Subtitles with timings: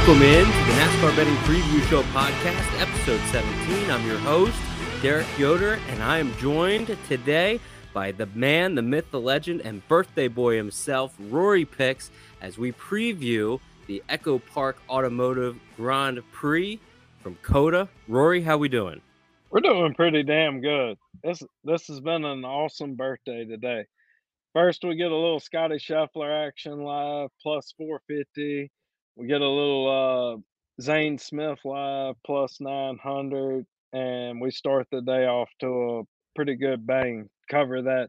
[0.00, 3.90] Welcome in to the NASCAR Betting Preview Show podcast, episode 17.
[3.90, 4.58] I'm your host,
[5.02, 7.60] Derek Yoder, and I am joined today
[7.92, 12.10] by the man, the myth, the legend, and birthday boy himself, Rory Picks,
[12.40, 16.80] as we preview the EchoPark Automotive Grand Prix
[17.22, 17.86] from COTA.
[18.08, 19.02] Rory, how are we doing?
[19.50, 20.96] We're doing pretty damn good.
[21.22, 23.84] This this has been an awesome birthday today.
[24.54, 28.70] First, we get a little Scottie Scheffler action live plus 450.
[29.20, 35.26] We get a little uh, Zane Smith live plus 900, and we start the day
[35.26, 36.02] off to a
[36.34, 37.28] pretty good bang.
[37.50, 38.08] Cover that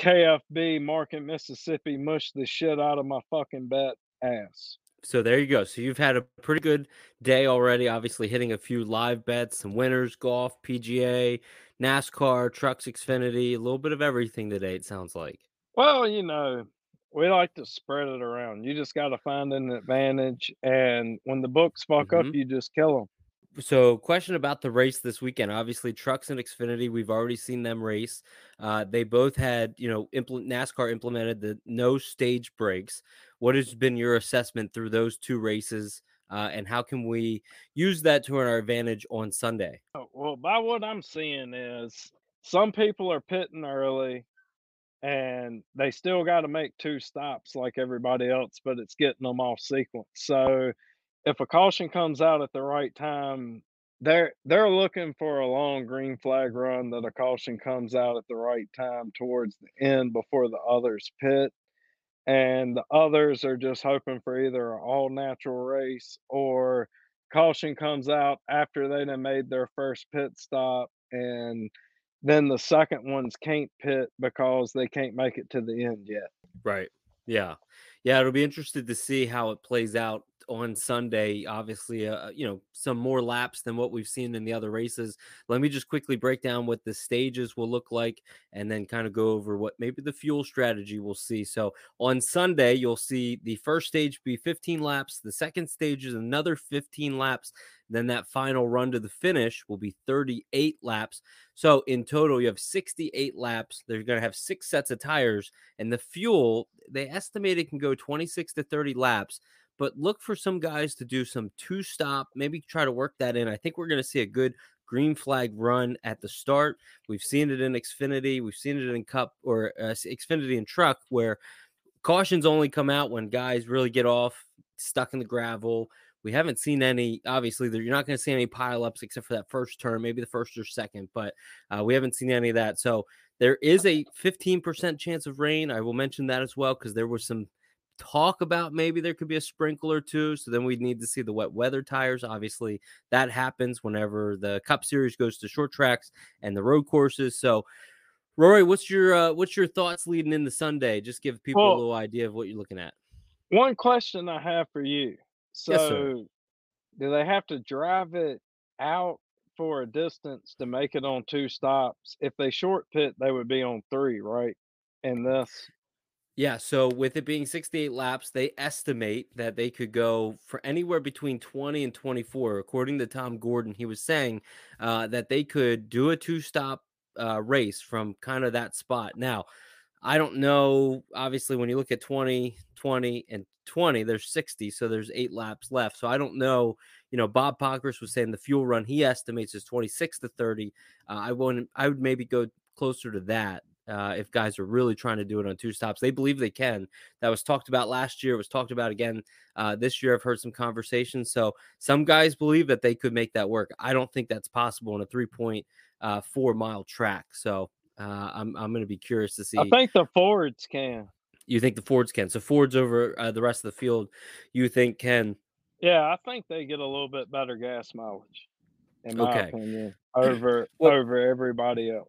[0.00, 4.78] KFB Market, Mississippi, mush the shit out of my fucking bet ass.
[5.02, 5.64] So there you go.
[5.64, 6.86] So you've had a pretty good
[7.20, 7.88] day already.
[7.88, 11.40] Obviously, hitting a few live bets, some winners, golf, PGA,
[11.82, 14.76] NASCAR, trucks, Xfinity, a little bit of everything today.
[14.76, 15.40] It sounds like.
[15.76, 16.66] Well, you know,
[17.14, 18.64] we like to spread it around.
[18.64, 22.28] You just got to find an advantage, and when the books fuck mm-hmm.
[22.28, 23.08] up, you just kill them.
[23.62, 25.52] So, question about the race this weekend.
[25.52, 28.24] Obviously, trucks and Xfinity, we've already seen them race.
[28.58, 33.00] Uh, they both had, you know, impl- NASCAR implemented the no stage breaks.
[33.38, 38.02] What has been your assessment through those two races, uh, and how can we use
[38.02, 39.80] that to our advantage on Sunday?
[39.94, 42.10] Oh, well, by what I'm seeing is
[42.42, 44.24] some people are pitting early,
[45.04, 49.38] and they still got to make two stops like everybody else, but it's getting them
[49.38, 50.08] off sequence.
[50.14, 50.72] So
[51.26, 53.62] if a caution comes out at the right time,
[54.00, 58.24] they're they're looking for a long green flag run that a caution comes out at
[58.30, 61.52] the right time towards the end before the others pit.
[62.26, 66.88] And the others are just hoping for either an all natural race or
[67.30, 71.70] caution comes out after they have made their first pit stop and
[72.24, 76.30] then the second ones can't pit because they can't make it to the end yet.
[76.64, 76.88] Right.
[77.26, 77.54] Yeah.
[78.02, 81.44] Yeah, it'll be interesting to see how it plays out on Sunday.
[81.46, 85.16] Obviously, uh, you know, some more laps than what we've seen in the other races.
[85.48, 88.22] Let me just quickly break down what the stages will look like
[88.52, 91.44] and then kind of go over what maybe the fuel strategy we'll see.
[91.44, 96.14] So on Sunday, you'll see the first stage be 15 laps, the second stage is
[96.14, 97.52] another 15 laps.
[97.90, 101.22] Then that final run to the finish will be 38 laps.
[101.54, 103.84] So in total, you have 68 laps.
[103.86, 107.78] They're going to have six sets of tires, and the fuel they estimate it can
[107.78, 109.40] go 26 to 30 laps
[109.78, 113.36] but look for some guys to do some two stop, maybe try to work that
[113.36, 113.48] in.
[113.48, 114.54] I think we're going to see a good
[114.86, 116.78] green flag run at the start.
[117.08, 121.00] We've seen it in Xfinity, we've seen it in Cup or uh, Xfinity and Truck
[121.08, 121.38] where
[122.02, 124.44] cautions only come out when guys really get off
[124.76, 125.88] stuck in the gravel.
[126.24, 127.20] We haven't seen any.
[127.26, 130.26] Obviously, you're not going to see any pileups except for that first turn, maybe the
[130.26, 131.34] first or second, but
[131.70, 132.80] uh, we haven't seen any of that.
[132.80, 133.04] So
[133.38, 135.70] there is a 15% chance of rain.
[135.70, 137.46] I will mention that as well because there was some
[137.98, 140.36] talk about maybe there could be a sprinkle or two.
[140.36, 142.24] So then we need to see the wet weather tires.
[142.24, 142.80] Obviously,
[143.10, 146.10] that happens whenever the Cup Series goes to short tracks
[146.42, 147.38] and the road courses.
[147.38, 147.64] So,
[148.36, 151.00] Rory, what's your uh, what's your thoughts leading into Sunday?
[151.00, 152.94] Just give people well, a little idea of what you're looking at.
[153.50, 155.16] One question I have for you.
[155.54, 156.26] So, yes,
[156.98, 158.40] do they have to drive it
[158.80, 159.20] out
[159.56, 162.16] for a distance to make it on two stops?
[162.20, 164.56] If they short pit, they would be on three, right?
[165.02, 165.70] And this
[166.36, 170.98] yeah, so with it being 68 laps, they estimate that they could go for anywhere
[170.98, 172.58] between 20 and 24.
[172.58, 174.42] According to Tom Gordon, he was saying
[174.80, 176.82] uh, that they could do a two stop
[177.20, 179.12] uh, race from kind of that spot.
[179.14, 179.44] Now,
[180.04, 181.02] I don't know.
[181.14, 185.72] Obviously, when you look at 20, 20, and 20, there's 60, so there's eight laps
[185.72, 185.96] left.
[185.96, 186.76] So I don't know.
[187.10, 190.72] You know, Bob Pockrass was saying the fuel run he estimates is 26 to 30.
[191.08, 191.70] Uh, I wouldn't.
[191.74, 195.40] I would maybe go closer to that uh, if guys are really trying to do
[195.40, 196.00] it on two stops.
[196.00, 196.86] They believe they can.
[197.20, 198.36] That was talked about last year.
[198.36, 199.22] was talked about again
[199.56, 200.14] uh, this year.
[200.14, 201.32] I've heard some conversations.
[201.32, 203.70] So some guys believe that they could make that work.
[203.78, 205.64] I don't think that's possible in a three point
[206.00, 207.26] uh, four mile track.
[207.32, 209.58] So uh, I'm I'm going to be curious to see.
[209.58, 211.08] I think the Fords can.
[211.46, 212.28] You think the Fords can?
[212.28, 214.08] So Fords over uh, the rest of the field,
[214.52, 215.36] you think can?
[215.80, 218.48] Yeah, I think they get a little bit better gas mileage,
[219.04, 219.48] in my okay.
[219.48, 222.08] opinion, over well, over everybody else.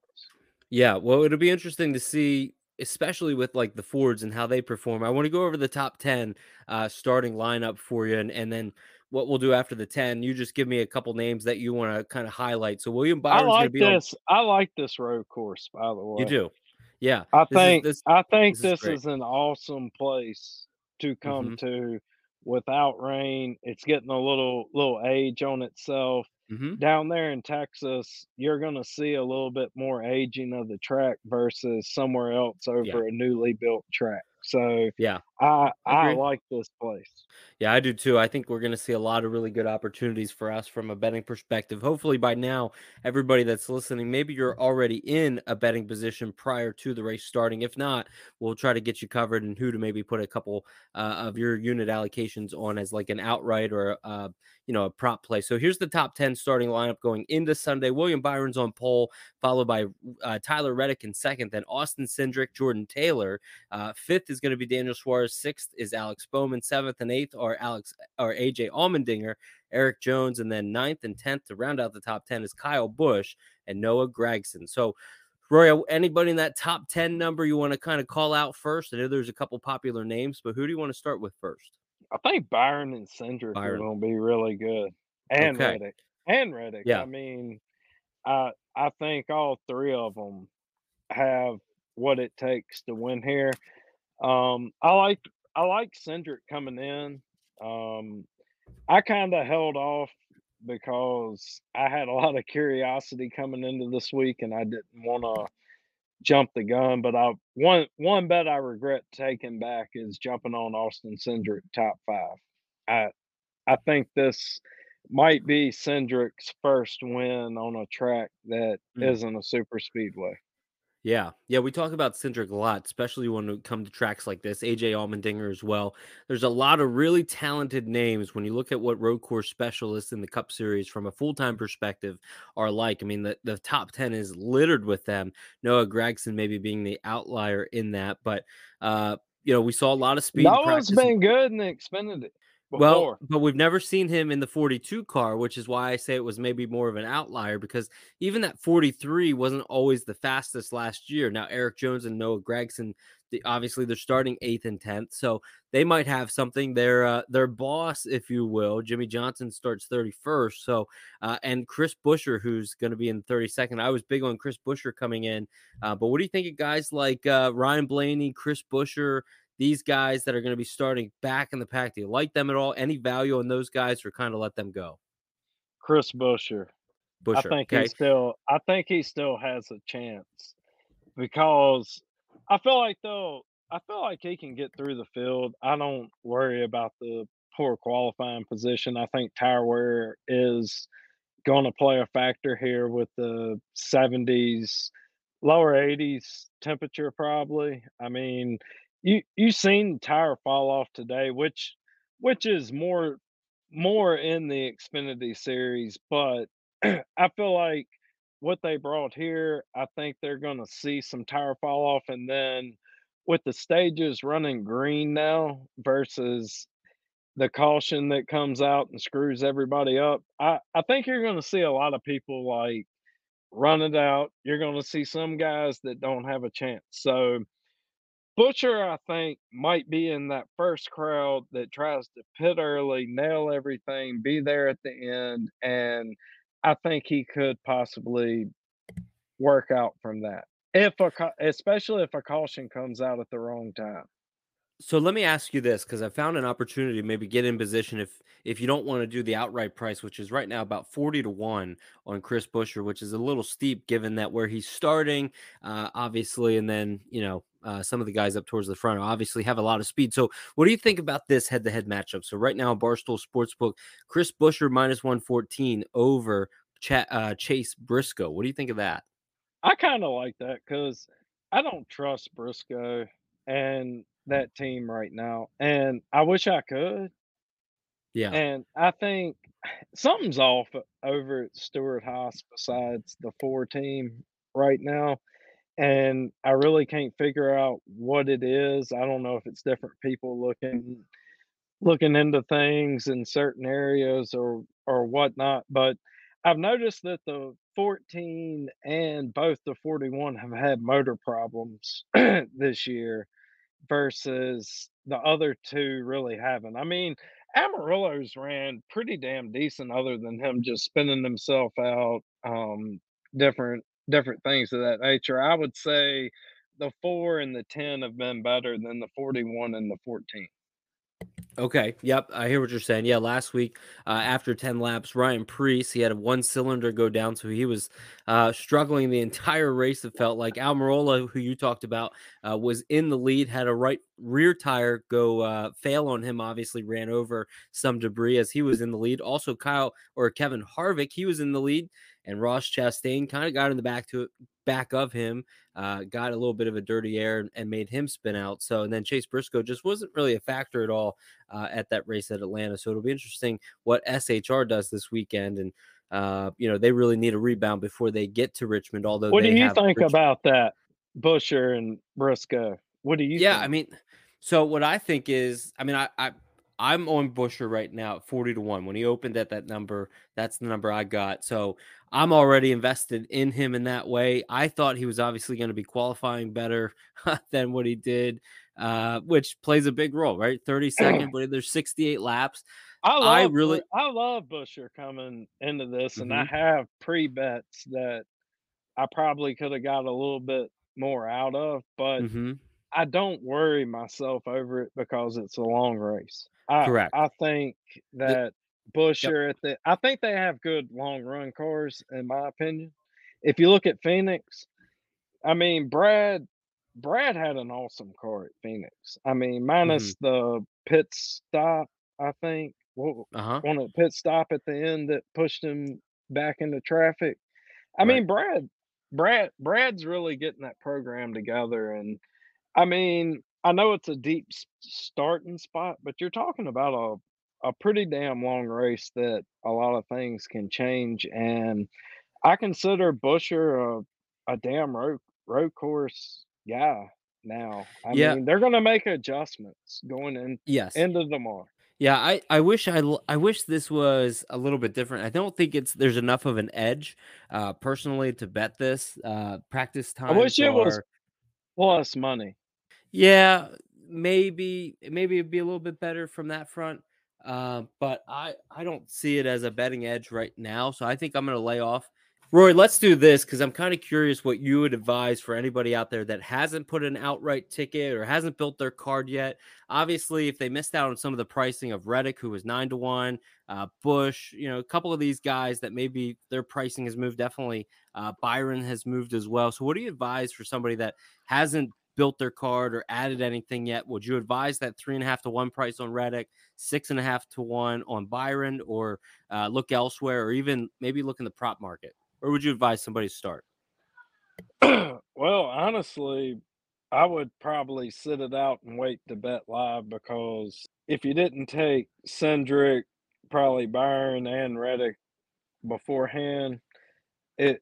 [0.70, 4.62] Yeah, well, it'll be interesting to see, especially with like the Fords and how they
[4.62, 5.04] perform.
[5.04, 6.36] I want to go over the top 10
[6.68, 8.72] uh, starting lineup for you, and, and then
[9.16, 10.24] what we'll do after the 10.
[10.24, 12.82] You just give me a couple names that you want to kind of highlight.
[12.82, 13.82] So, William Byron's gonna be.
[13.82, 14.14] I like this.
[14.30, 14.38] On...
[14.38, 16.18] I like this road course, by the way.
[16.20, 16.52] You do.
[17.00, 17.24] Yeah.
[17.32, 20.68] I think is, this, I think this, this is, is, an awesome place
[21.00, 21.66] to come mm-hmm.
[21.66, 22.00] to
[22.44, 23.56] without rain.
[23.64, 26.28] It's getting a little little age on itself.
[26.52, 26.76] Mm-hmm.
[26.76, 30.78] Down there in Texas, you're going to see a little bit more aging of the
[30.78, 32.98] track versus somewhere else over yeah.
[32.98, 34.24] a newly built track.
[34.44, 36.14] So yeah, I I I agree.
[36.14, 37.26] like this place.
[37.60, 38.20] Yeah, I do too.
[38.20, 40.90] I think we're going to see a lot of really good opportunities for us from
[40.92, 41.82] a betting perspective.
[41.82, 42.72] Hopefully, by now,
[43.06, 47.62] everybody that's listening, maybe you're already in a betting position prior to the race starting.
[47.62, 48.08] If not,
[48.42, 50.66] we'll try to get you covered and who to maybe put a couple
[50.96, 54.28] uh, of your unit allocations on as like an outright or uh,
[54.68, 55.40] you know a prop play.
[55.40, 57.90] So here's the top ten starting lineup going into Sunday.
[57.90, 59.12] William Byron's on pole,
[59.42, 59.86] followed by
[60.24, 63.40] uh, Tyler Reddick in second, then Austin Cindric, Jordan Taylor.
[63.72, 65.25] Uh, fifth is going to be Daniel Suarez.
[65.28, 66.62] Sixth is Alex Bowman.
[66.62, 69.36] Seventh and eighth are Alex or AJ Allmendinger,
[69.72, 72.88] Erik Jones, and then ninth and tenth to round out the top ten is Kyle
[72.88, 73.36] Busch
[73.68, 74.70] and Noah Gragson.
[74.70, 74.96] So.
[75.52, 78.96] Roy, anybody in that top 10 number you want to kind of call out first?
[78.96, 81.34] I know there's a couple popular names, but who do you want to start with
[81.40, 81.70] first?
[82.12, 84.94] I think Byron and Cindric are gonna be really good,
[85.30, 85.74] and Okay.
[85.74, 85.96] Reddick,
[86.28, 86.84] and Reddick.
[86.86, 87.02] Yeah.
[87.02, 87.60] I mean,
[88.26, 90.48] I I think all three of them
[91.10, 91.60] have
[91.96, 93.52] what it takes to win here.
[94.22, 95.20] Um, I like
[95.56, 97.22] I like Cindric coming in.
[97.62, 98.26] Um,
[98.88, 100.12] I kind of held off
[100.66, 105.24] because I had a lot of curiosity coming into this week, and I didn't want
[105.24, 105.48] to
[106.24, 107.02] jump the gun.
[107.02, 111.96] But I one one bet I regret taking back is jumping on Austin Cindric top
[112.06, 112.38] five.
[112.88, 113.08] I
[113.68, 114.62] I think this
[115.10, 119.04] might be Cindric's first win on a track that Mm.
[119.04, 120.36] not a super speedway.
[121.06, 124.42] Yeah, yeah, we talk about Cindric a lot, especially when we come to tracks like
[124.42, 124.64] this.
[124.64, 125.96] AJ Allmendinger as well.
[126.28, 130.14] There's a lot of really talented names when you look at what road course specialists
[130.14, 132.18] in the Cup Series from a full time perspective
[132.58, 133.04] are like.
[133.04, 135.32] I mean, the, the top 10 is littered with them.
[135.62, 138.44] Noah Gragson maybe being the outlier in that, but,
[138.82, 140.46] uh, you know, we saw a lot of speed.
[140.46, 140.96] Noah's practice.
[140.96, 142.32] been good in the Xfinity
[142.78, 143.18] before.
[143.20, 146.16] Well, but we've never seen him in the 42 car, which is why I say
[146.16, 147.90] it was maybe more of an outlier because
[148.20, 151.30] even that 43 wasn't always the fastest last year.
[151.30, 152.94] Now, Erik Jones and Noah Gragson,
[153.32, 155.42] the, obviously they're starting eighth and 10th, so
[155.72, 156.74] they might have something.
[156.74, 160.64] Their uh, their boss, if you will, Jimmie Johnson starts 31st.
[160.64, 160.88] So,
[161.22, 163.82] uh, and Chris Buescher, who's going to be in 32nd.
[163.82, 165.48] I was big on Chris Buescher coming in,
[165.82, 169.22] uh, but what do you think of guys like uh, Ryan Blaney, Chris Buescher?
[169.58, 171.96] These guys that are going to be starting back in the pack.
[171.96, 172.74] Do you like them at all?
[172.76, 175.00] Any value on those guys, or kind of let them go?
[175.80, 176.68] Chris Buescher.
[177.24, 177.38] Buescher.
[177.38, 177.82] I think okay.
[177.84, 178.34] he still.
[178.50, 180.26] I think he still has a chance
[181.16, 182.02] because
[182.50, 185.56] I feel like though I feel like he can get through the field.
[185.62, 187.26] I don't worry about the
[187.58, 188.98] poor qualifying position.
[188.98, 190.88] I think tire wear is
[191.46, 194.90] going to play a factor here with the 70s,
[195.42, 197.84] lower 80s temperature probably.
[198.00, 198.60] I mean,
[199.06, 201.76] you you seen tire fall off today, which
[202.22, 203.20] which is more
[203.74, 206.48] more in the Xfinity series, but
[206.86, 207.88] I feel like
[208.42, 212.78] what they brought here, I think they're gonna see some tire fall off, and then
[213.28, 216.68] with the stages running green now versus
[217.38, 221.62] the caution that comes out and screws everybody up, I I think you're gonna see
[221.64, 222.88] a lot of people like
[223.52, 224.32] run it out.
[224.44, 226.84] You're gonna see some guys that don't have a chance.
[226.92, 227.40] So
[228.38, 233.50] Buescher, I think, might be in that first crowd that tries to pit early, nail
[233.52, 236.16] everything, be there at the end, and
[236.64, 238.48] I think he could possibly
[239.40, 240.46] work out from that.
[240.74, 244.04] If a especially if a caution comes out at the wrong time.
[244.82, 247.58] So let me ask you this because I found an opportunity to maybe get in
[247.58, 250.62] position if if you don't want to do the outright price, which is right now
[250.62, 254.48] about 40 to 1 on Chris Buescher, which is a little steep given that where
[254.48, 255.32] he's starting,
[255.64, 259.00] uh, obviously, and then you know uh, some of the guys up towards the front
[259.00, 260.14] obviously have a lot of speed.
[260.14, 262.24] So, what do you think about this head to head matchup?
[262.24, 263.74] So, right now, Barstool Sportsbook,
[264.08, 268.30] Chris Buescher minus 114 over Ch- uh, Chase Briscoe.
[268.30, 269.04] What do you think of that?
[269.64, 271.08] I kind of like that because
[271.52, 273.08] I don't trust Briscoe
[273.48, 277.12] and that team right now, and I wish I could.
[278.14, 278.32] Yeah.
[278.32, 279.36] And I think
[279.94, 280.70] something's off
[281.04, 284.24] over at Stewart-Haas besides the four team
[284.56, 285.20] right now.
[285.78, 288.92] And I really can't figure out what it is.
[288.94, 291.04] I don't know if it's different people looking
[291.82, 295.66] looking into things in certain areas or or whatnot.
[295.70, 295.98] But
[296.44, 303.28] I've noticed that the 14 and both the 41 have had motor problems this year
[303.90, 306.78] versus the other two really haven't.
[306.78, 307.16] I mean,
[307.58, 313.00] Almirola's ran pretty damn decent other than him just spinning himself out, um,
[313.36, 315.42] different different things of that nature.
[315.42, 316.32] I would say
[316.80, 320.48] the 4 and the 10 have been better than the 41 and the 14.
[321.58, 321.96] Okay.
[322.02, 322.30] Yep.
[322.34, 323.06] I hear what you're saying.
[323.06, 323.18] Yeah.
[323.18, 327.36] Last week, uh, after 10 laps, Ryan Preece, he had a one cylinder go down.
[327.36, 327.90] So he was
[328.28, 330.04] uh, struggling the entire race.
[330.04, 332.14] It felt like Almirola, who you talked about,
[332.48, 336.42] uh, was in the lead, had a right rear tire go uh, fail on him,
[336.42, 339.22] obviously ran over some debris as he was in the lead.
[339.22, 341.90] Also, Kyle or Kevin Harvick, he was in the lead
[342.26, 344.28] and Ross Chastain kind of got in the back to
[344.66, 348.08] back of him, uh, got a little bit of a dirty air and made him
[348.08, 348.62] spin out.
[348.62, 351.18] So and then Chase Briscoe just wasn't really a factor at all
[351.50, 352.78] uh, at that race at Atlanta.
[352.78, 355.74] So it'll be interesting what SHR does this weekend and.
[356.12, 359.08] Uh, you know, they really need a rebound before they get to Richmond.
[359.08, 360.12] Although, what do you think Richmond.
[360.12, 360.76] about that,
[361.20, 362.80] Buescher and Briscoe?
[363.02, 363.40] What do you?
[363.40, 363.64] Yeah, think?
[363.64, 363.88] I mean,
[364.40, 366.32] so what I think is, I mean, I, I
[366.78, 368.86] I'm on Buescher right now at 40 to 1.
[368.86, 371.44] When he opened at that number, that's the number I got.
[371.46, 371.78] So
[372.12, 374.44] I'm already invested in him in that way.
[374.50, 376.94] I thought he was obviously going to be qualifying better
[377.52, 378.42] than what he did,
[378.78, 380.60] uh, which plays a big role, right?
[380.66, 382.64] 32nd, but there's 68 laps.
[383.04, 386.50] I, love, I really, I love Buescher coming into this, and I Mhm.
[386.50, 388.26] have pre bets that
[388.98, 392.60] I probably could have got a little bit more out of, but mhm,
[392.94, 396.50] I don't worry myself over it because it's a long race.
[396.68, 397.14] I correct.
[397.14, 397.76] I think
[398.14, 398.54] that
[398.96, 402.92] Buescher at the I think they have good long run cars in my opinion.
[403.42, 404.68] If you look at Phoenix,
[405.44, 406.48] I mean Brad
[406.96, 409.18] Brad had an awesome car at Phoenix.
[409.26, 411.88] I mean minus the pit stop,
[412.20, 412.74] I think.
[412.96, 413.62] What Uh huh.
[413.66, 417.38] on a pit stop at the end that pushed him back into traffic.
[418.00, 418.08] I Right.
[418.08, 418.70] mean Brad
[419.12, 422.20] Brad Brad's really getting that program together and
[422.78, 427.68] I mean, I know it's a deep s- starting spot, but you're talking about a
[427.68, 431.26] a pretty damn long race that a lot of things can change.
[431.34, 431.88] And
[432.44, 434.04] I consider Buescher
[434.48, 437.10] a, a damn road road course guy
[437.44, 437.88] now.
[438.06, 438.36] I Yeah.
[438.36, 440.96] mean, they're gonna make adjustments going in Yes.
[440.96, 441.68] into tomorrow.
[441.98, 445.24] Yeah, I, I wish I I wish this was a little bit different.
[445.24, 447.18] I don't think it's there's enough of an edge,
[447.50, 449.18] uh, personally, to bet this.
[449.24, 450.30] Uh, practice time.
[450.32, 451.02] I wish times it was
[451.78, 452.58] plus money.
[453.16, 453.70] Yeah,
[454.10, 457.02] maybe maybe it'd be a little bit better from that front.
[457.46, 461.16] Uh, but I I don't see it as a betting edge right now, so I
[461.16, 462.10] think I'm gonna lay off.
[462.52, 465.96] Roy, let's do this because I'm kind of curious what you would advise for anybody
[465.96, 469.60] out there that hasn't put an outright ticket or hasn't built their card yet.
[469.90, 472.90] Obviously, if they missed out on some of the pricing of Reddick, who was nine
[472.90, 477.06] to one, uh, Busch, you know, a couple of these guys that maybe their pricing
[477.06, 477.38] has moved.
[477.38, 479.72] Definitely, uh, Byron has moved as well.
[479.72, 483.86] So, what do you advise for somebody that hasn't built their card or added anything
[483.86, 484.08] yet?
[484.08, 487.20] Would you advise that three and a half to one price on Reddick, six and
[487.20, 489.20] a half to one on Byron, or
[489.52, 492.14] uh, look elsewhere, or even maybe look in the prop market?
[492.40, 493.66] Where would you advise somebody to start?
[494.82, 495.22] well,
[495.66, 496.60] honestly,
[497.12, 501.68] I would probably sit it out and wait to bet live because if you didn't
[501.68, 503.04] take Cindric,
[503.50, 505.18] probably Byron and Reddick
[505.88, 506.80] beforehand,
[507.58, 507.82] it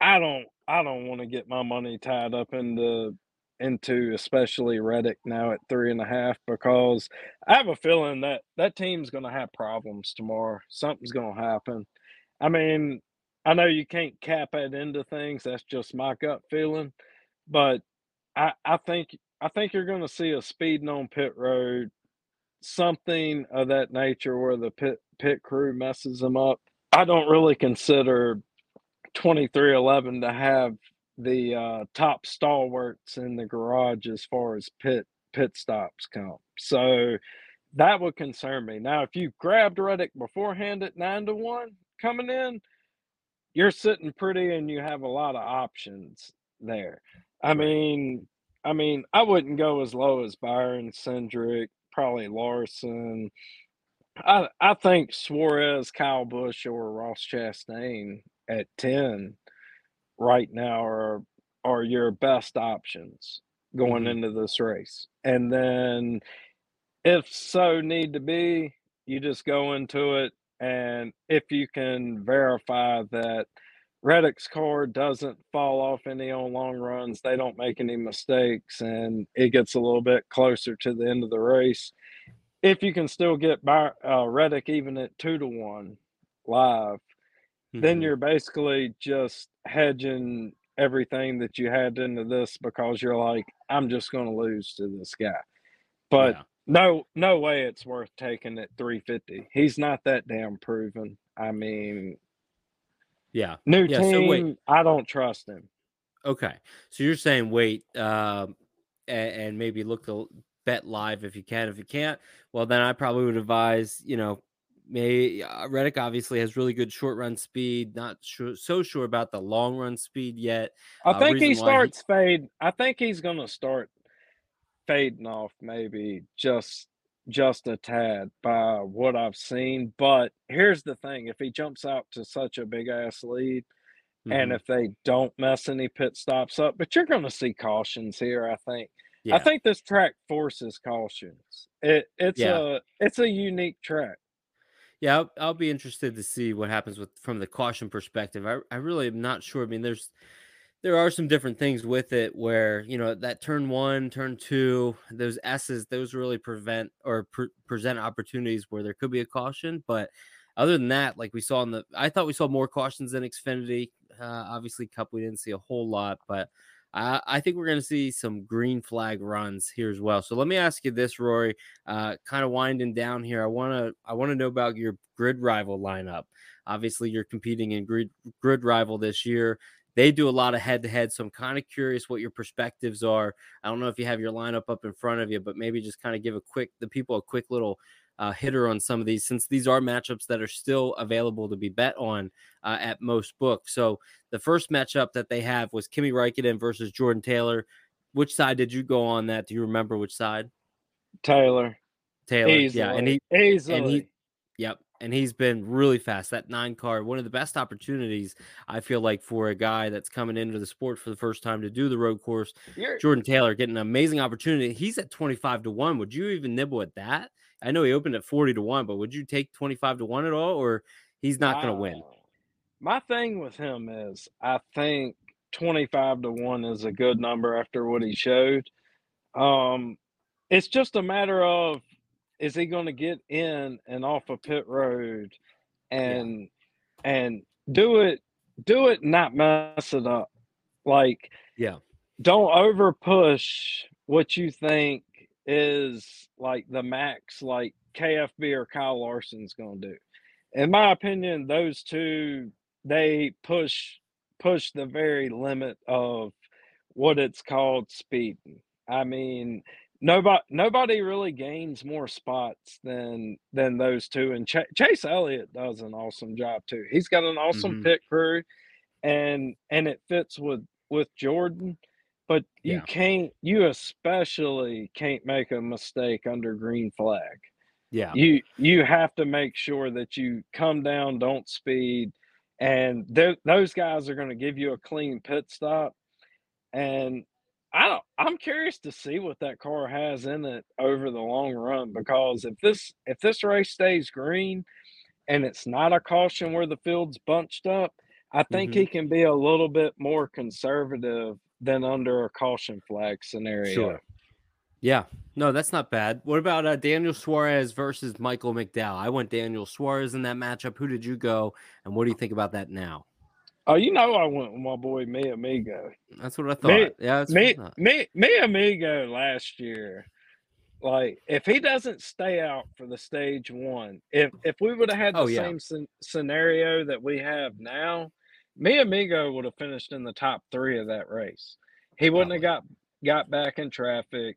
[0.00, 3.16] I don't I don't want to get my money tied up into
[3.60, 7.08] into especially Reddick now at three and a half because
[7.46, 10.60] I have a feeling that that team's going to have problems tomorrow.
[10.68, 11.86] Something's going to happen.
[12.40, 13.00] I mean,
[13.44, 15.44] I know you can't cap it into things.
[15.44, 16.92] That's just my gut feeling,
[17.48, 17.82] but
[18.36, 21.90] I I think I think you're going to see a speeding on pit road,
[22.62, 26.60] something of that nature where the pit pit crew messes them up.
[26.92, 28.40] I don't really consider
[29.14, 30.76] 23XI to have
[31.22, 36.38] the uh, top stalwarts in the garage as far as pit pit stops come.
[36.58, 37.16] So
[37.74, 38.78] that would concern me.
[38.78, 42.60] Now, if you grabbed Reddick beforehand at nine to one coming in,
[43.54, 47.00] you're sitting pretty and you have a lot of options there.
[47.42, 48.26] I mean,
[48.64, 53.30] I mean, I wouldn't go as low as Byron, Cindric, probably Larson.
[54.18, 59.36] I I think Suarez, Kyle Busch, or Ross Chastain at ten
[60.20, 61.22] right now are
[61.64, 63.42] are your best options
[63.76, 64.08] going Mhm.
[64.08, 65.08] into this race.
[65.24, 66.20] And then
[67.04, 68.74] if so need to be,
[69.06, 73.46] you just go into it and if you can verify that
[74.02, 79.26] Reddick's car doesn't fall off any on long runs, they don't make any mistakes, and
[79.34, 81.92] it gets a little bit closer to the end of the race.
[82.62, 85.98] If you can still get by uh, Reddick even at two to one
[86.46, 87.00] live,
[87.80, 88.02] then Mhm.
[88.02, 94.10] you're basically just hedging everything that you had into this because you're like, I'm just
[94.10, 95.40] going to lose to this guy.
[96.10, 96.42] But yeah.
[96.66, 99.48] no, no way it's worth taking at 350.
[99.52, 101.18] He's not that damn proven.
[101.36, 102.16] I mean,
[103.32, 103.56] Yeah.
[103.66, 104.56] new Yeah, team, so wait.
[104.66, 105.68] I don't trust him.
[106.24, 106.54] Okay.
[106.90, 108.56] So you're saying wait, um,
[109.06, 110.28] and, and maybe look to
[110.66, 111.68] bet live if you can.
[111.68, 112.18] If you can't,
[112.52, 114.42] well, then I probably would advise, you know,
[114.90, 117.94] may uh, Reddick obviously has really good short run speed.
[117.94, 120.72] Not sure, so sure about the long run speed yet.
[121.04, 122.12] I uh, think he starts he...
[122.12, 122.46] fade.
[122.60, 123.90] I think he's going to start
[124.86, 126.88] fading off maybe just
[127.28, 129.92] just a tad by what I've seen.
[129.98, 133.64] But here's the thing: if he jumps out to such a big ass lead,
[134.26, 134.32] mm-hmm.
[134.32, 138.18] and if they don't mess any pit stops up, but you're going to see cautions
[138.18, 138.48] here.
[138.48, 138.90] I think.
[139.22, 139.36] Yeah.
[139.36, 141.68] I think this track forces cautions.
[141.82, 142.58] It it's yeah.
[142.58, 144.16] a it's a unique track.
[145.00, 148.46] Yeah, I'll, I'll, be interested to see what happens with from the caution perspective.
[148.46, 149.62] I, I really am not sure.
[149.62, 150.10] I mean, there's
[150.82, 154.94] there are some different things with it where you know that turn one, turn two,
[155.10, 159.82] those S's, those really prevent or pre- present opportunities where there could be a caution.
[159.86, 160.10] But
[160.56, 163.24] other than that, like we saw in the, I thought we saw more cautions than
[163.24, 163.90] Xfinity.
[164.20, 166.50] Uh, obviously, Cup we didn't see a whole lot, but
[166.92, 170.22] I, I think we're going to see some green flag runs here as well.
[170.22, 171.56] So let me ask you this, Rory.
[171.86, 173.42] Uh, kind of winding down here.
[173.42, 176.24] I want to I want to know about your grid rival lineup.
[176.66, 179.58] Obviously, you're competing in grid grid rival this year.
[179.96, 182.30] They do a lot of head to head, so I'm kind of curious what your
[182.30, 183.34] perspectives are.
[183.62, 185.80] I don't know if you have your lineup up in front of you, but maybe
[185.80, 187.78] just kind of give a quick the people a quick little
[188.20, 191.56] uh, hitter on some of these since these are matchups that are still available to
[191.56, 192.30] be bet on
[192.62, 193.74] uh, at most books.
[193.74, 193.98] So
[194.30, 197.66] the first matchup that they have was Kimi Räikkönen versus Jordan Taylor.
[198.12, 199.46] Which side did you go on that?
[199.46, 200.50] Do you remember which side?
[201.22, 201.78] Taylor.
[202.26, 202.50] Taylor.
[202.50, 202.78] Easily.
[202.78, 203.78] Yeah, and he Easily.
[203.78, 204.06] and he
[204.58, 206.30] Yep, and he's been really fast.
[206.32, 208.34] That nine car, one of the best opportunities
[208.68, 211.62] I feel like for a guy that's coming into the sport for the first time
[211.62, 212.52] to do the road course.
[212.76, 214.74] You're, Jordan Taylor getting an amazing opportunity.
[214.74, 215.96] He's at twenty five to one.
[215.96, 217.30] Would you even nibble at that?
[217.62, 220.26] I know he opened at 40 to 1, but would you take 25 to 1
[220.26, 220.82] at all or
[221.20, 222.02] he's not going to win?
[222.80, 225.16] My thing with him is I think
[225.52, 228.68] 25 to 1 is a good number after what he showed.
[229.34, 229.96] Um
[230.48, 231.82] it's just a matter of
[232.40, 235.32] is he going to get in and off a of pit road
[235.90, 236.48] and
[237.04, 237.10] yeah.
[237.10, 238.20] and do it
[238.64, 240.30] do it not mess it up.
[240.84, 241.76] Like yeah.
[242.20, 245.04] Don't over push what you think
[245.50, 249.96] is like the max like KFB or Kyle Larson's going to do.
[250.52, 252.52] In my opinion, those two
[252.84, 253.96] they push
[254.38, 256.32] push the very limit of
[256.94, 258.60] what it's called speeding.
[258.88, 259.62] I mean,
[260.00, 265.80] nobody nobody really gains more spots than than those two and Ch- Chase Elliott does
[265.80, 266.84] an awesome job too.
[266.90, 267.82] He's got an awesome mm-hmm.
[267.82, 268.42] pit crew
[269.02, 271.76] and and it fits with with Jordan
[272.30, 272.80] but you yeah.
[272.82, 277.38] can't you especially can't make a mistake under green flag
[277.90, 282.12] yeah you you have to make sure that you come down don't speed
[282.60, 283.04] and
[283.44, 285.92] those guys are going to give you a clean pit stop
[286.72, 287.24] and
[287.74, 291.52] i don't i'm curious to see what that car has in it over the long
[291.52, 294.64] run because if this if this race stays green
[295.26, 297.92] and it's not a caution where the field's bunched up
[298.32, 298.80] i think mm-hmm.
[298.80, 303.74] he can be a little bit more conservative than under a caution flag scenario.
[303.74, 304.02] Sure.
[304.80, 305.04] Yeah,
[305.36, 306.22] no, that's not bad.
[306.24, 308.96] What about uh, Daniel Suarez versus Michael McDowell?
[308.96, 310.78] I went Daniel Suarez in that matchup.
[310.78, 313.04] Who did you go, and what do you think about that now?
[313.66, 315.90] Oh, you know I went with my boy Me Amigo.
[316.20, 316.70] That's what I thought.
[316.70, 320.06] Me, yeah, me, me, me Amigo last year.
[320.82, 324.98] Like if he doesn't stay out for the stage one, if if we would have
[324.98, 325.52] had the oh, yeah.
[325.58, 328.10] same scenario that we have now,
[328.60, 331.56] me amigo would have finished in the top three of that race.
[331.98, 332.64] He wouldn't have got
[333.04, 334.36] got back in traffic.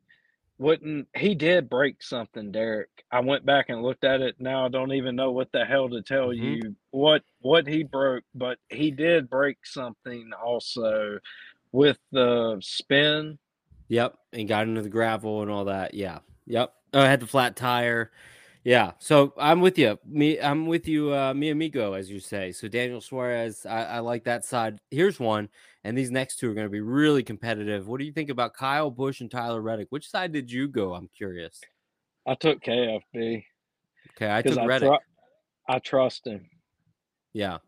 [0.58, 2.88] Wouldn't he did break something, Derek?
[3.10, 4.36] I went back and looked at it.
[4.38, 6.42] Now I don't even know what the hell to tell mm-hmm.
[6.44, 11.18] you what what he broke, but he did break something also
[11.72, 13.38] with the spin.
[13.88, 15.92] Yep, and got into the gravel and all that.
[15.92, 16.72] Yeah, yep.
[16.94, 18.10] Oh, I had the flat tire.
[18.64, 19.98] Yeah, so I'm with you.
[20.06, 21.14] Me, I'm with you.
[21.14, 22.50] Uh, mi amigo, as you say.
[22.50, 24.78] So Daniel Suarez, I, I like that side.
[24.90, 25.50] Here's one,
[25.84, 27.86] and these next two are going to be really competitive.
[27.86, 29.88] What do you think about Kyle Busch and Tyler Reddick?
[29.90, 30.94] Which side did you go?
[30.94, 31.60] I'm curious.
[32.26, 33.44] I took KFB.
[34.16, 34.88] Okay, I took I Reddick.
[34.88, 36.48] Tr- I trust him.
[37.34, 37.58] Yeah,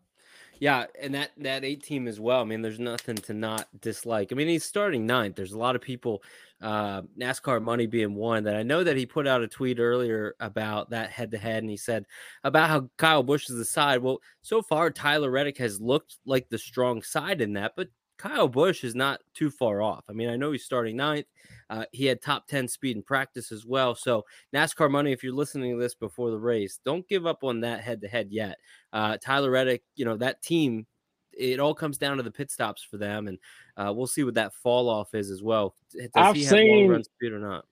[0.59, 2.41] yeah, and that that eight team as well.
[2.41, 4.31] I mean, there's nothing to not dislike.
[4.31, 5.35] I mean, he's starting ninth.
[5.35, 6.23] There's a lot of people,
[6.61, 8.43] uh, NASCAR money being one.
[8.43, 11.63] That I know that he put out a tweet earlier about that head to head,
[11.63, 12.05] and he said
[12.43, 14.01] about how Kyle Busch is the side.
[14.01, 18.47] Well, so far Tyler Reddick has looked like the strong side in that, but Kyle
[18.47, 20.03] Busch is not too far off.
[20.09, 21.27] I mean, I know he's starting ninth.
[21.69, 23.93] Uh, he had top 10 speed in practice as well.
[23.93, 27.59] So, NASCAR money, if you're listening to this before the race, don't give up on
[27.61, 28.57] that head to head yet.
[28.91, 30.87] Uh, Tyler Reddick, you know, that team,
[31.31, 33.27] it all comes down to the pit stops for them.
[33.27, 33.37] And
[33.75, 35.75] uh, we'll see what that fall off is as well.
[35.91, 37.65] Does I've seen, run speed or not?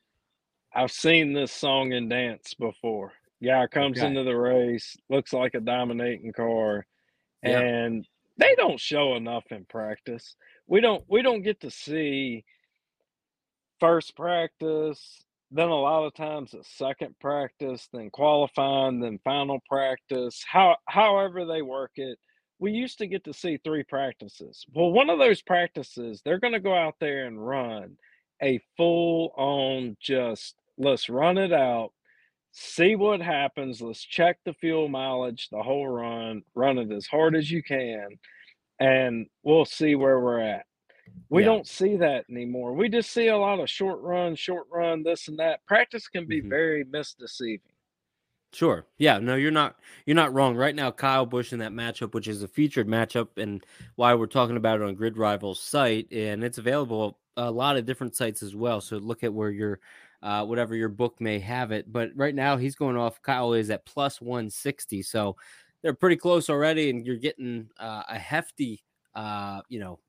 [0.73, 3.13] I've seen this song and dance before.
[3.43, 4.07] Guy comes Okay.
[4.07, 6.85] into the race, looks like a dominating car,
[7.43, 7.59] Yeah.
[7.59, 10.35] and they don't show enough in practice.
[10.67, 12.43] We don't we don't get to see
[13.79, 20.43] first practice, then a lot of times a second practice, then qualifying, then final practice.
[20.47, 22.17] How however they work it.
[22.57, 24.65] We used to get to see three practices.
[24.73, 27.97] Well, one of those practices, they're going to go out there and run
[28.41, 31.91] a full on just let's run it out,
[32.57, 37.35] see what happens, let's check the fuel mileage, the whole run, run it as hard
[37.35, 38.17] as you can,
[38.79, 40.65] and we'll see where we're at.
[41.29, 41.47] We Yeah.
[41.47, 42.73] don't see that anymore.
[42.73, 45.65] We just see a lot of short run, short run, this and that.
[45.65, 46.49] Practice can be Mhm.
[46.49, 47.59] very misdeceiving.
[48.53, 48.85] Sure.
[48.97, 49.19] Yeah.
[49.19, 49.77] No, you're not.
[50.05, 50.55] You're not wrong.
[50.55, 53.65] Right now, Kyle Busch in that matchup, which is a featured matchup, and
[53.95, 57.85] why we're talking about it on Grid Rivals site, and it's available a lot of
[57.85, 58.79] different sites as well.
[58.79, 59.81] So look at where your,
[60.25, 61.91] uh, whatever your book may have it.
[61.91, 63.21] But right now, he's going off.
[63.21, 65.03] Kyle is at plus one sixty.
[65.03, 65.35] So
[65.83, 68.83] they're pretty close already, and you're getting uh, a hefty,
[69.13, 69.99] uh, you know,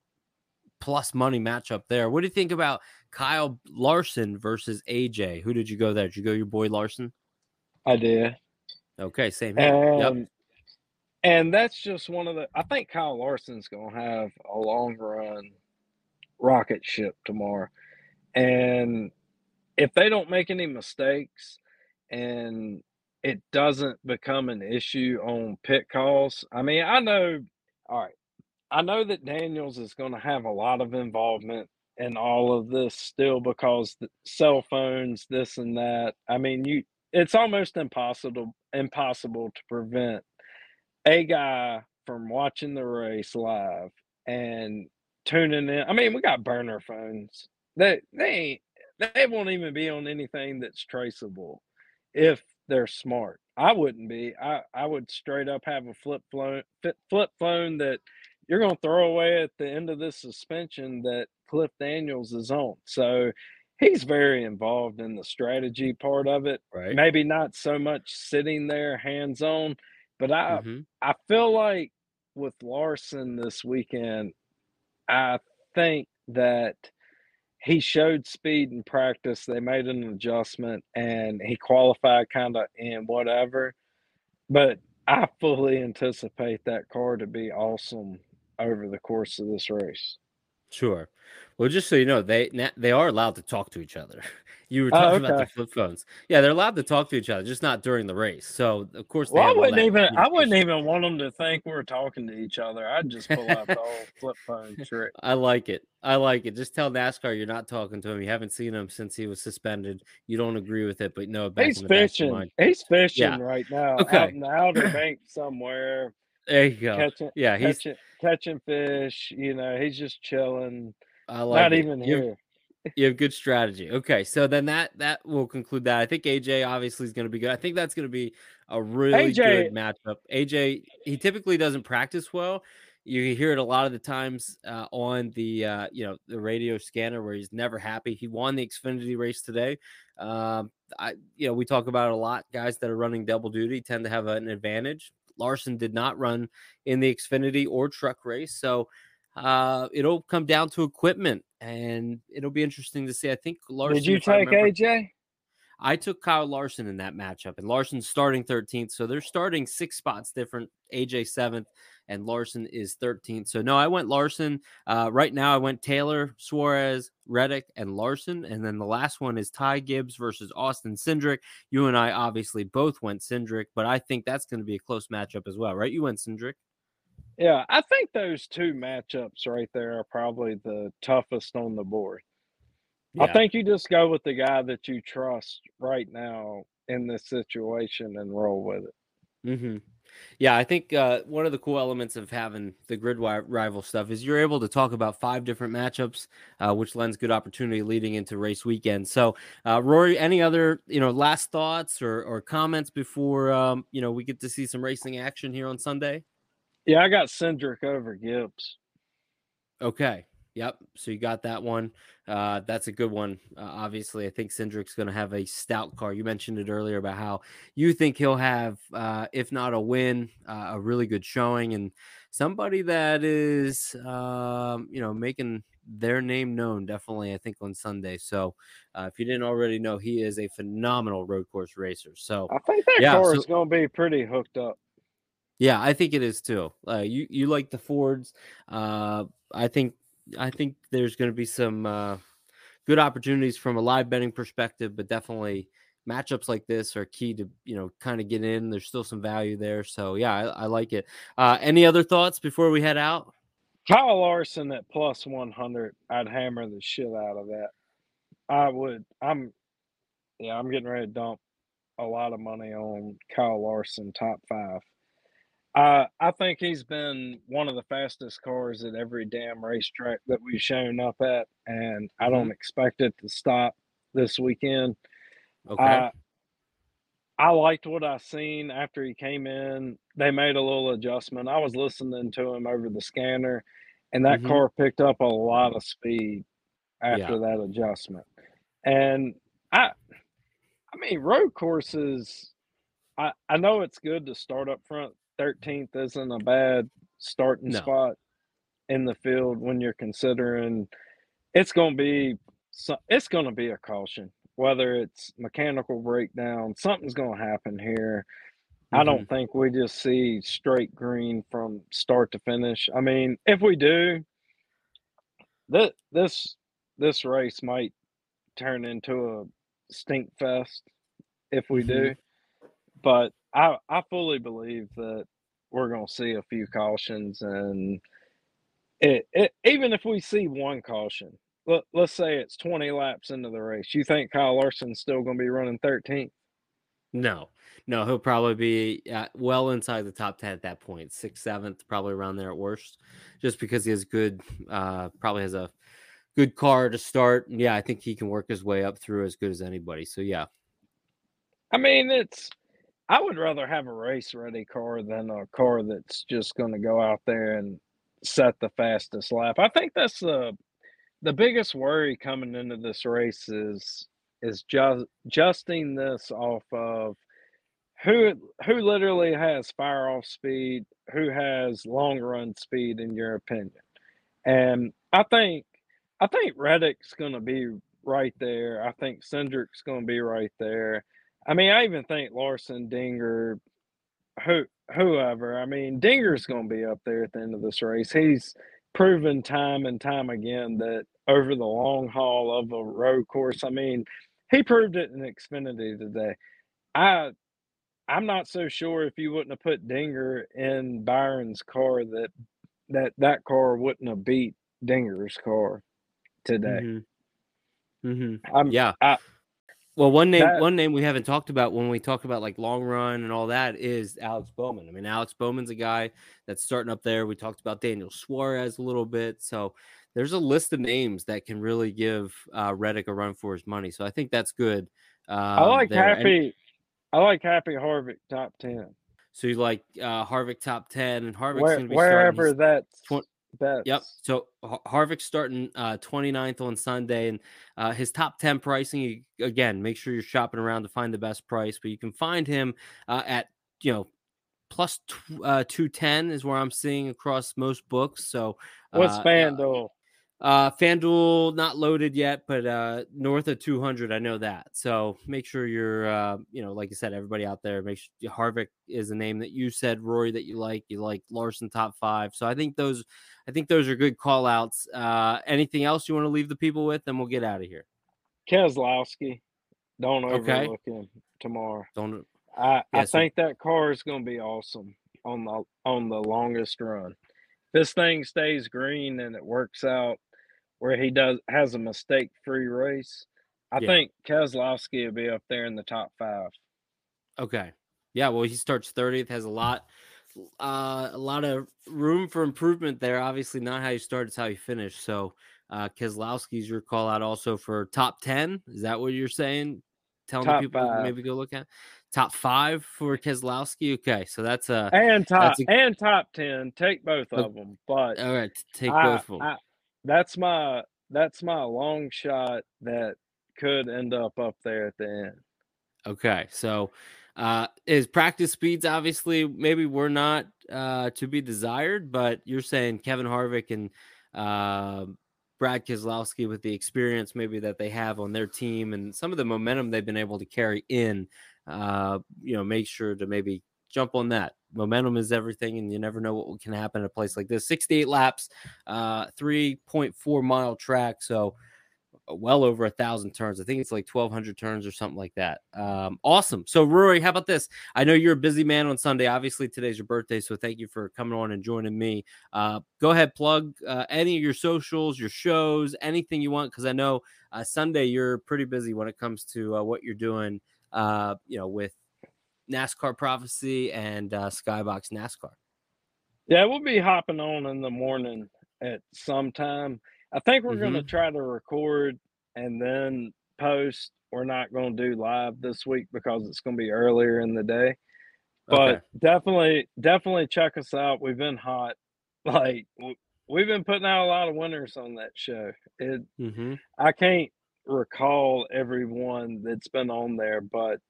[0.81, 2.09] plus money matchup there.
[2.09, 5.43] What do you think about Kyle Larson versus AJ?
[5.43, 6.07] Who did you go there?
[6.07, 7.13] Did you go your boy Larson?
[7.85, 8.37] I did.
[8.99, 9.99] Okay, same here.
[9.99, 10.13] Yep.
[10.13, 10.29] And
[11.25, 15.51] and that's just one of the I think Kyle Larson's gonna have a long run
[16.39, 17.69] rocket ship tomorrow.
[18.35, 19.11] And
[19.77, 21.59] if they don't make any mistakes
[22.11, 22.83] and
[23.23, 27.41] it doesn't become an issue on pit calls, I mean, I know
[27.89, 28.15] all right.
[28.71, 32.69] I know that Daniels is going to have a lot of involvement in all of
[32.69, 36.15] this still because cell phones, this and that.
[36.29, 40.25] I mean, you it's almost impossible impossible to prevent
[41.07, 43.91] a guy from watching the race live
[44.27, 44.89] and
[45.25, 45.85] tuning in.
[45.89, 47.49] I mean, we got burner phones.
[47.77, 48.61] They they ain't
[48.99, 51.63] they won't even be on anything that's traceable
[52.15, 53.41] if they're smart.
[53.57, 54.35] I wouldn't be.
[54.37, 56.63] I I would straight up have a flip phone
[57.09, 58.01] flip phone that
[58.49, 62.51] you're going to throw away at the end of this suspension that Cliff Daniels is
[62.51, 62.77] on.
[62.85, 63.33] So
[63.79, 66.61] he's very involved in the strategy part of it.
[66.73, 67.01] Right.
[67.01, 69.77] Maybe not so much sitting there hands on,
[70.19, 70.87] but I Mhm.
[71.03, 71.93] I feel like
[72.35, 74.33] with Larson this weekend,
[75.09, 75.41] I
[75.75, 76.77] think that
[77.67, 79.45] he showed speed in practice.
[79.45, 83.75] They made an adjustment and he qualified kind of in whatever.
[84.49, 88.21] But I fully anticipate that car to be awesome
[88.61, 90.17] over the course of this race.
[90.71, 91.09] Sure.
[91.59, 94.23] Well, just so you know, they they are allowed to talk to each other.
[94.69, 96.07] You were Oh, talking about the flip phones.
[96.29, 98.49] Yeah, they're allowed to talk to each other, just not during the race.
[98.49, 101.65] So of course they Well, I wouldn't even I wouldn't even want them to think
[101.65, 102.89] we're talking to each other.
[102.89, 105.13] I'd just pull out the old flip phone trick.
[105.23, 105.87] I like it.
[106.03, 106.57] I like it.
[106.57, 108.21] Just tell NASCAR you're not talking to him.
[108.23, 110.03] You haven't seen him since he was suspended.
[110.27, 112.51] You don't agree with it, but no, back He's in the back of your fishing.
[112.59, 113.39] He's fishing Yeah.
[113.39, 114.17] right now Okay.
[114.17, 116.13] out in the Outer Banks somewhere,
[116.47, 116.97] There you go.
[116.97, 117.79] catching Yeah, he's.
[117.79, 119.33] catching catching fish.
[119.37, 120.95] You know, he's just chilling.
[121.29, 121.79] I like Not it.
[121.79, 122.37] even You here.
[122.95, 123.91] You have good strategy.
[123.91, 125.99] Okay, so then that that will conclude that.
[125.99, 127.51] I think AJ obviously is going to be good.
[127.51, 128.35] I think that's going to be
[128.69, 130.17] a really AJ good matchup.
[130.33, 132.63] AJ he typically doesn't practice well.
[133.05, 136.41] You hear it a lot of the times uh, on the uh, you know the
[136.41, 138.15] radio scanner where he's never happy.
[138.15, 139.79] He won the Xfinity race today.
[140.19, 142.45] Um, I you know we talk about it a lot.
[142.53, 145.13] Guys that are running double duty tend to have an advantage.
[145.39, 146.49] Larson did not run
[146.85, 148.89] in the Xfinity or truck race, so
[149.37, 153.31] uh, it'll come down to equipment, and it'll be interesting to see.
[153.31, 154.03] I think Larson.
[154.03, 155.11] Did you take remember- AJ?
[155.79, 158.93] I took Kyle Larson in that matchup, and Larson's starting 13th.
[158.93, 160.71] So they're starting six spots different.
[160.95, 161.67] AJ seventh,
[162.09, 163.49] and Larson is 13th.
[163.49, 164.61] So no, I went Larson.
[164.87, 168.45] Uh, right now, I went Taylor, Suarez, Reddick, and Larson.
[168.45, 171.39] And then the last one is Ty Gibbs versus Austin Cindric.
[171.71, 174.81] You and I obviously both went Cindric, but I think that's going to be a
[174.81, 175.93] close matchup as well, right?
[175.93, 176.55] You went Cindric.
[177.39, 182.23] Yeah, I think those two matchups right there are probably the toughest on the board.
[183.19, 187.27] I think you just go with the guy that you trust right now in this
[187.27, 189.59] situation and roll with it.
[189.59, 189.77] hmm
[190.39, 194.11] Yeah, I think uh, one of the cool elements of having the grid rival stuff
[194.11, 196.27] is you're able to talk about five different matchups,
[196.61, 199.09] uh, which lends good opportunity leading into race weekend.
[199.09, 204.01] So, uh, Rory, any other you know last thoughts or, or comments before um, you
[204.01, 206.23] know we get to see some racing action here on Sunday?
[206.87, 208.79] Yeah, I got Cindric over Gibbs.
[209.83, 210.27] Okay,
[210.57, 210.79] Yep.
[210.97, 211.93] So you got that one.
[212.27, 213.39] Uh, that's a good one.
[213.59, 216.15] Uh, obviously, I think Cindric's going to have a stout car.
[216.15, 217.43] You mentioned it earlier about how
[217.75, 221.93] you think he'll have, uh, if not a win, uh, a really good showing, and
[222.31, 226.87] somebody that is, um, you know, making their name known.
[226.87, 228.17] Definitely, I think on Sunday.
[228.17, 228.55] So,
[228.95, 232.13] uh, if you didn't already know, he is a phenomenal road course racer.
[232.17, 234.79] So I think that Yeah, car so- is going to be pretty hooked up.
[235.59, 236.73] Yeah, I think it is too.
[236.89, 238.33] Uh, you you like the Fords.
[238.69, 239.95] Uh, I think
[240.39, 242.17] I think there's going to be some uh,
[242.87, 245.69] good opportunities from a live betting perspective, but definitely
[246.09, 248.71] matchups like this are key to you know kind of get in.
[248.71, 251.07] There's still some value there, so yeah, I, I like it.
[251.37, 253.33] Uh, any other thoughts before we head out?
[253.89, 257.69] Kyle Larson at plus 100, I'd hammer the shit out of that.
[258.49, 259.05] I would.
[259.23, 259.53] I'm,
[260.41, 261.39] yeah, I'm getting ready to dump
[261.99, 264.81] a lot of money on Kyle Larson top five.
[265.77, 270.41] Uh, I think he's been one of the fastest cars at every damn racetrack that
[270.43, 273.77] we've shown up at, and I don't expect it to stop
[274.15, 274.97] this weekend.
[275.69, 276.03] Okay.
[276.03, 276.13] I
[277.39, 279.99] I liked what I seen after he came in.
[280.17, 281.49] They made a little adjustment.
[281.49, 283.63] I was listening to him over the scanner,
[284.13, 284.49] and that Mhm.
[284.49, 286.47] car picked up a lot of speed
[287.03, 287.39] after Yeah.
[287.39, 288.27] that adjustment.
[288.85, 289.41] And
[289.73, 289.93] I,
[290.93, 292.55] I mean, road courses.
[293.19, 295.15] I I know it's good to start up front.
[295.39, 297.79] Thirteenth isn't a bad starting No.
[297.81, 298.15] spot
[298.89, 300.87] in the field when you're considering
[301.55, 302.37] it's going to be
[303.09, 308.25] it's going to be a caution whether it's mechanical breakdown something's going to happen here
[308.93, 309.07] i Mm-hmm.
[309.07, 313.75] don't think we just see straight green from start to finish i mean if we
[313.75, 314.25] do
[315.69, 316.55] this this
[316.99, 317.93] this race might
[318.57, 319.45] turn into a
[319.93, 320.83] stink fest
[321.51, 322.15] if we do
[323.07, 325.25] but i i fully believe that
[325.71, 328.01] we're going to see a few cautions and
[329.01, 331.31] it, it even if we see one caution
[331.69, 335.39] let, let's say it's 20 laps into the race you think kyle larson's still going
[335.39, 336.33] to be running 13th
[337.13, 337.51] No,
[337.87, 341.87] no, he'll probably be uh, well inside the top 10 at that point, sixth, seventh,
[341.87, 342.99] probably around there at worst,
[343.41, 345.71] just because he has good, uh, probably has a
[346.37, 347.47] good car to start.
[347.49, 350.05] Yeah, I think he can work his way up through as good as anybody.
[350.05, 350.47] So yeah,
[351.73, 352.51] i mean it's
[353.09, 356.79] i would rather have a race ready car than a car that's just going to
[356.79, 357.79] go out there and
[358.25, 360.53] set the fastest lap i think that's the
[361.23, 364.07] the biggest worry coming into this race is
[364.43, 367.17] is just justing this off of
[368.05, 368.35] who
[368.67, 373.73] who literally has fire off speed, who has long run speed in your opinion.
[374.47, 375.67] And I think
[376.21, 377.69] I think Reddick's gonna be
[378.05, 378.85] right there.
[378.87, 381.05] I think Cindric's gonna be right there.
[381.47, 383.59] I mean, I even think Larson, Dinger,
[384.45, 385.59] who whoever.
[385.59, 388.13] I mean, Dinger's gonna be up there at the end of this race.
[388.13, 388.55] He's
[388.95, 393.71] proven time and time again that over the long haul of a road course, I
[393.71, 394.05] mean,
[394.51, 396.37] he proved it in Xfinity today.
[396.95, 397.33] I
[398.09, 402.29] I'm not so sure if you wouldn't have put Dinger in Byron's car that
[402.91, 404.55] that that car wouldn't have beat
[404.85, 405.83] Dinger's car
[406.45, 406.83] today.
[406.83, 407.05] Mhm.
[408.05, 408.41] Mhm.
[408.55, 408.95] I'm yeah.
[409.01, 409.19] I-
[409.97, 412.59] well, one name that, one name we haven't talked about when we talk about like
[412.59, 414.89] long run and all that is Alex Bowman.
[414.89, 416.11] I mean, Alex Bowman's a guy
[416.47, 417.27] that's starting up there.
[417.27, 419.75] We talked about Daniel Suarez a little bit, so
[420.15, 423.67] there's a list of names that can really give uh, Reddick a run for his
[423.67, 423.91] money.
[423.91, 424.87] So I think that's good.
[425.29, 426.03] Uh, I um, like there.
[426.03, 426.37] Happy.
[426.37, 426.53] And,
[427.15, 428.95] I like Happy Harvick top ten.
[429.33, 433.27] So you like uh, Harvick top ten, and Harvick's Where, gonna be wherever that's 20,
[433.59, 433.83] bets.
[433.87, 434.03] Yep.
[434.23, 437.41] So Harvick's starting uh, 29th on Sunday, and
[437.77, 441.47] uh, his top 10 pricing, again, make sure you're shopping around to find the best
[441.47, 442.75] price, but you can find him
[443.09, 443.47] uh, at,
[443.83, 444.07] you know,
[444.71, 448.25] plus t- uh, 210 is where I'm seeing across most books.
[448.25, 448.57] So
[448.91, 449.89] what's uh, FanDuel?
[450.39, 454.69] Uh, FanDuel not loaded yet, but uh, north of 200, I know that.
[454.73, 458.31] So make sure you're, uh, you know, like I said, everybody out there, make sure
[458.31, 460.85] Harvick is a name that you said, Rory, that you like.
[460.89, 462.35] You like Larson top five.
[462.35, 463.03] So I think those
[463.49, 464.89] I think those are good call outs.
[464.93, 467.67] Uh anything else you want to leave the people with, and we'll get out of
[467.67, 467.85] here.
[468.51, 469.41] Keselowski.
[470.01, 470.53] Don't Okay.
[470.65, 471.09] overlook him
[471.41, 471.85] tomorrow.
[471.95, 475.63] Don't I, Yeah, I so- think that car is going to be awesome on the
[475.85, 477.15] on the longest run.
[477.73, 480.19] This thing stays green and it works out
[480.79, 483.27] where he does has a mistake free race.
[483.73, 483.87] I Yeah.
[483.89, 486.51] think Keselowski will be up there in the top five.
[487.39, 487.73] okay.
[488.15, 489.87] Yeah, well, he starts 30th, has a lot
[490.61, 493.21] uh a lot of room for improvement there.
[493.21, 494.97] Obviously, not how you start, it's how you finish.
[494.99, 495.35] So
[495.71, 498.63] uh Keselowski's your call out also for top 10.
[498.69, 499.83] Is that what you're saying?
[500.29, 501.03] Telling Top people five.
[501.05, 501.67] maybe go look at
[502.13, 503.95] top five for Keselowski.
[503.95, 506.73] Okay, so that's uh And top a- and top ten.
[506.73, 508.51] Take both of them, but all right.
[508.75, 509.43] Take I, both of them.
[509.43, 509.57] I,
[510.05, 513.17] that's my that's my long shot that
[513.57, 515.41] could end up up there at the end.
[516.07, 516.91] Okay, so
[517.37, 522.99] uh, is practice speeds obviously maybe we're not uh, to be desired, but you're saying
[522.99, 523.91] Kevin Harvick and
[524.35, 525.07] uh,
[525.59, 529.39] Brad Keselowski with the experience maybe that they have on their team and some of
[529.39, 531.29] the momentum they've been able to carry in,
[531.67, 534.53] uh, you know, make sure to maybe jump on that.
[534.75, 537.67] Momentum is everything, and you never know what can happen at a place like this.
[537.67, 538.51] 68 laps,
[538.87, 541.23] uh, 3.4 mile track.
[541.23, 541.55] So
[542.29, 543.61] well over a thousand turns.
[543.61, 545.61] I think it's like 1200 turns or something like that.
[545.75, 546.65] Um, awesome.
[546.67, 547.69] So, Rory, how about this?
[547.95, 549.27] I know you're a busy man on Sunday.
[549.27, 550.41] Obviously, today's your birthday.
[550.41, 552.25] So, thank you for coming on and joining me.
[552.53, 556.87] Uh, go ahead, plug uh, any of your socials, your shows, anything you want, because
[556.87, 560.61] I know uh, Sunday you're pretty busy when it comes to uh, what you're doing,
[560.93, 561.95] uh, you know, with
[562.71, 565.53] NASCAR Prophecy and uh, Skybox NASCAR.
[566.49, 568.49] Yeah, we'll be hopping on in the morning
[568.81, 570.01] at some time.
[570.37, 570.81] I think we're mm-hmm.
[570.81, 572.19] going to try to record
[572.55, 574.11] and then post.
[574.31, 577.55] We're not going to do live this week because it's going to be earlier in
[577.55, 577.97] the day.
[578.69, 579.01] But okay.
[579.19, 581.23] definitely, definitely check us out.
[581.23, 581.97] We've been hot.
[582.47, 582.87] Like
[583.49, 585.73] we've been putting out a lot of winners on that show.
[585.99, 586.75] It, mm-hmm.
[586.97, 587.51] I can't
[587.87, 591.01] recall everyone that's been on there, but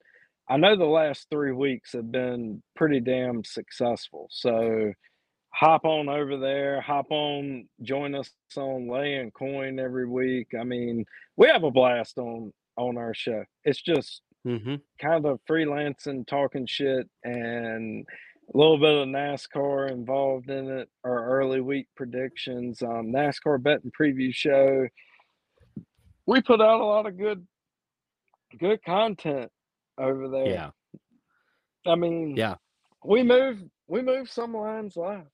[0.49, 4.29] I know the last three weeks have been pretty damn successful.
[4.31, 4.93] So
[5.57, 10.49] hop on over there, hop on, join us on laying coin every week.
[10.59, 11.03] I mean,
[11.35, 13.43] we have a blast on on our show.
[13.63, 14.75] It's just mm-hmm.
[15.01, 18.05] kind of freelancing, talking shit, and
[18.53, 20.89] a little bit of NASCAR involved in it.
[21.03, 24.87] Our early week predictions, um, NASCAR betting preview show.
[26.27, 27.47] We put out a lot of good,
[28.59, 29.49] good content
[29.97, 30.49] over there.
[30.49, 30.69] Yeah.
[31.87, 32.55] I mean, yeah,
[33.03, 35.25] we move we move some lines live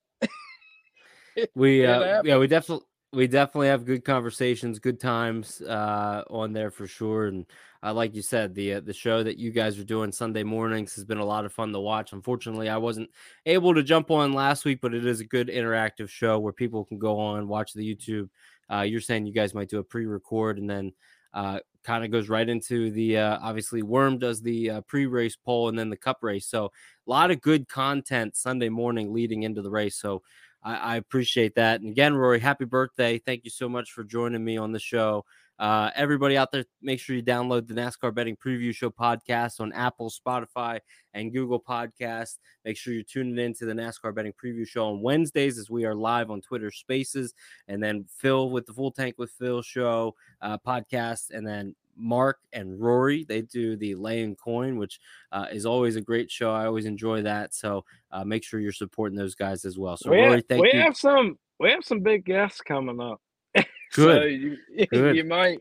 [1.55, 6.71] we uh, yeah, we definitely we definitely have good conversations, good times uh, on there
[6.71, 7.27] for sure.
[7.27, 7.45] And
[7.83, 10.95] uh, like you said, the uh, the show that you guys are doing Sunday mornings
[10.95, 12.11] has been a lot of fun to watch.
[12.11, 13.09] Unfortunately, I wasn't
[13.45, 16.85] able to jump on last week, but it is a good interactive show where people
[16.85, 18.29] can go on watch the YouTube.
[18.71, 20.91] Uh, you're saying you guys might do a pre-record and then
[21.33, 25.69] uh, kind of goes right into the uh, obviously Worm does the uh, pre-race poll
[25.69, 26.47] and then the Cup race.
[26.47, 29.97] So a lot of good content Sunday morning leading into the race.
[29.97, 30.21] So
[30.63, 31.81] I, I, appreciate that.
[31.81, 33.19] And again, Rory, happy birthday.
[33.19, 35.25] Thank you so much for joining me on the show.
[35.59, 39.71] Uh, everybody out there, make sure you download the NASCAR Betting Preview Show podcast on
[39.71, 40.79] Apple, Spotify,
[41.13, 42.37] and Google Podcasts.
[42.65, 45.85] Make sure you're tuning in to the NASCAR Betting Preview Show on Wednesdays as we
[45.85, 47.33] are live on Twitter Spaces.
[47.67, 51.29] And then Phil with the Full Tank with Phil show uh, podcast.
[51.29, 53.23] And then Mark and Rory.
[53.23, 54.99] They do the laying coin, which
[55.31, 56.51] uh, is always a great show.
[56.51, 57.53] I always enjoy that.
[57.53, 59.97] So uh, make sure you're supporting those guys as well.
[59.97, 60.81] So we Rory, have, thank we you.
[60.81, 63.21] have some we have some big guests coming up.
[63.55, 63.65] Good.
[63.95, 64.57] so you,
[64.91, 65.15] Good.
[65.15, 65.59] you might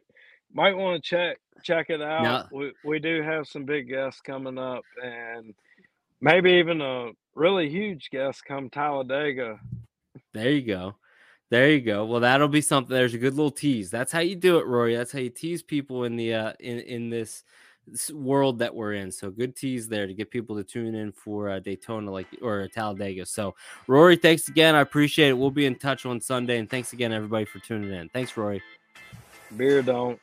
[0.52, 2.22] might want to check check it out.
[2.22, 5.54] Now, we we do have some big guests coming up, and
[6.20, 9.58] maybe even a really huge guest come Talladega.
[10.34, 10.94] There you go.
[11.52, 12.06] There you go.
[12.06, 12.94] Well, that'll be something.
[12.96, 13.90] There's a good little tease.
[13.90, 14.96] That's how you do it, Rory.
[14.96, 17.44] That's how you tease people in the uh in in this,
[17.86, 19.12] this world that we're in.
[19.12, 22.66] So good tease there to get people to tune in for uh, Daytona like or
[22.68, 23.26] Talladega.
[23.26, 23.54] So
[23.86, 24.74] Rory, thanks again.
[24.74, 25.34] I appreciate it.
[25.34, 28.08] We'll be in touch on Sunday, and thanks again everybody for tuning in.
[28.08, 28.62] Thanks, Rory.
[29.54, 30.18] Beer don't.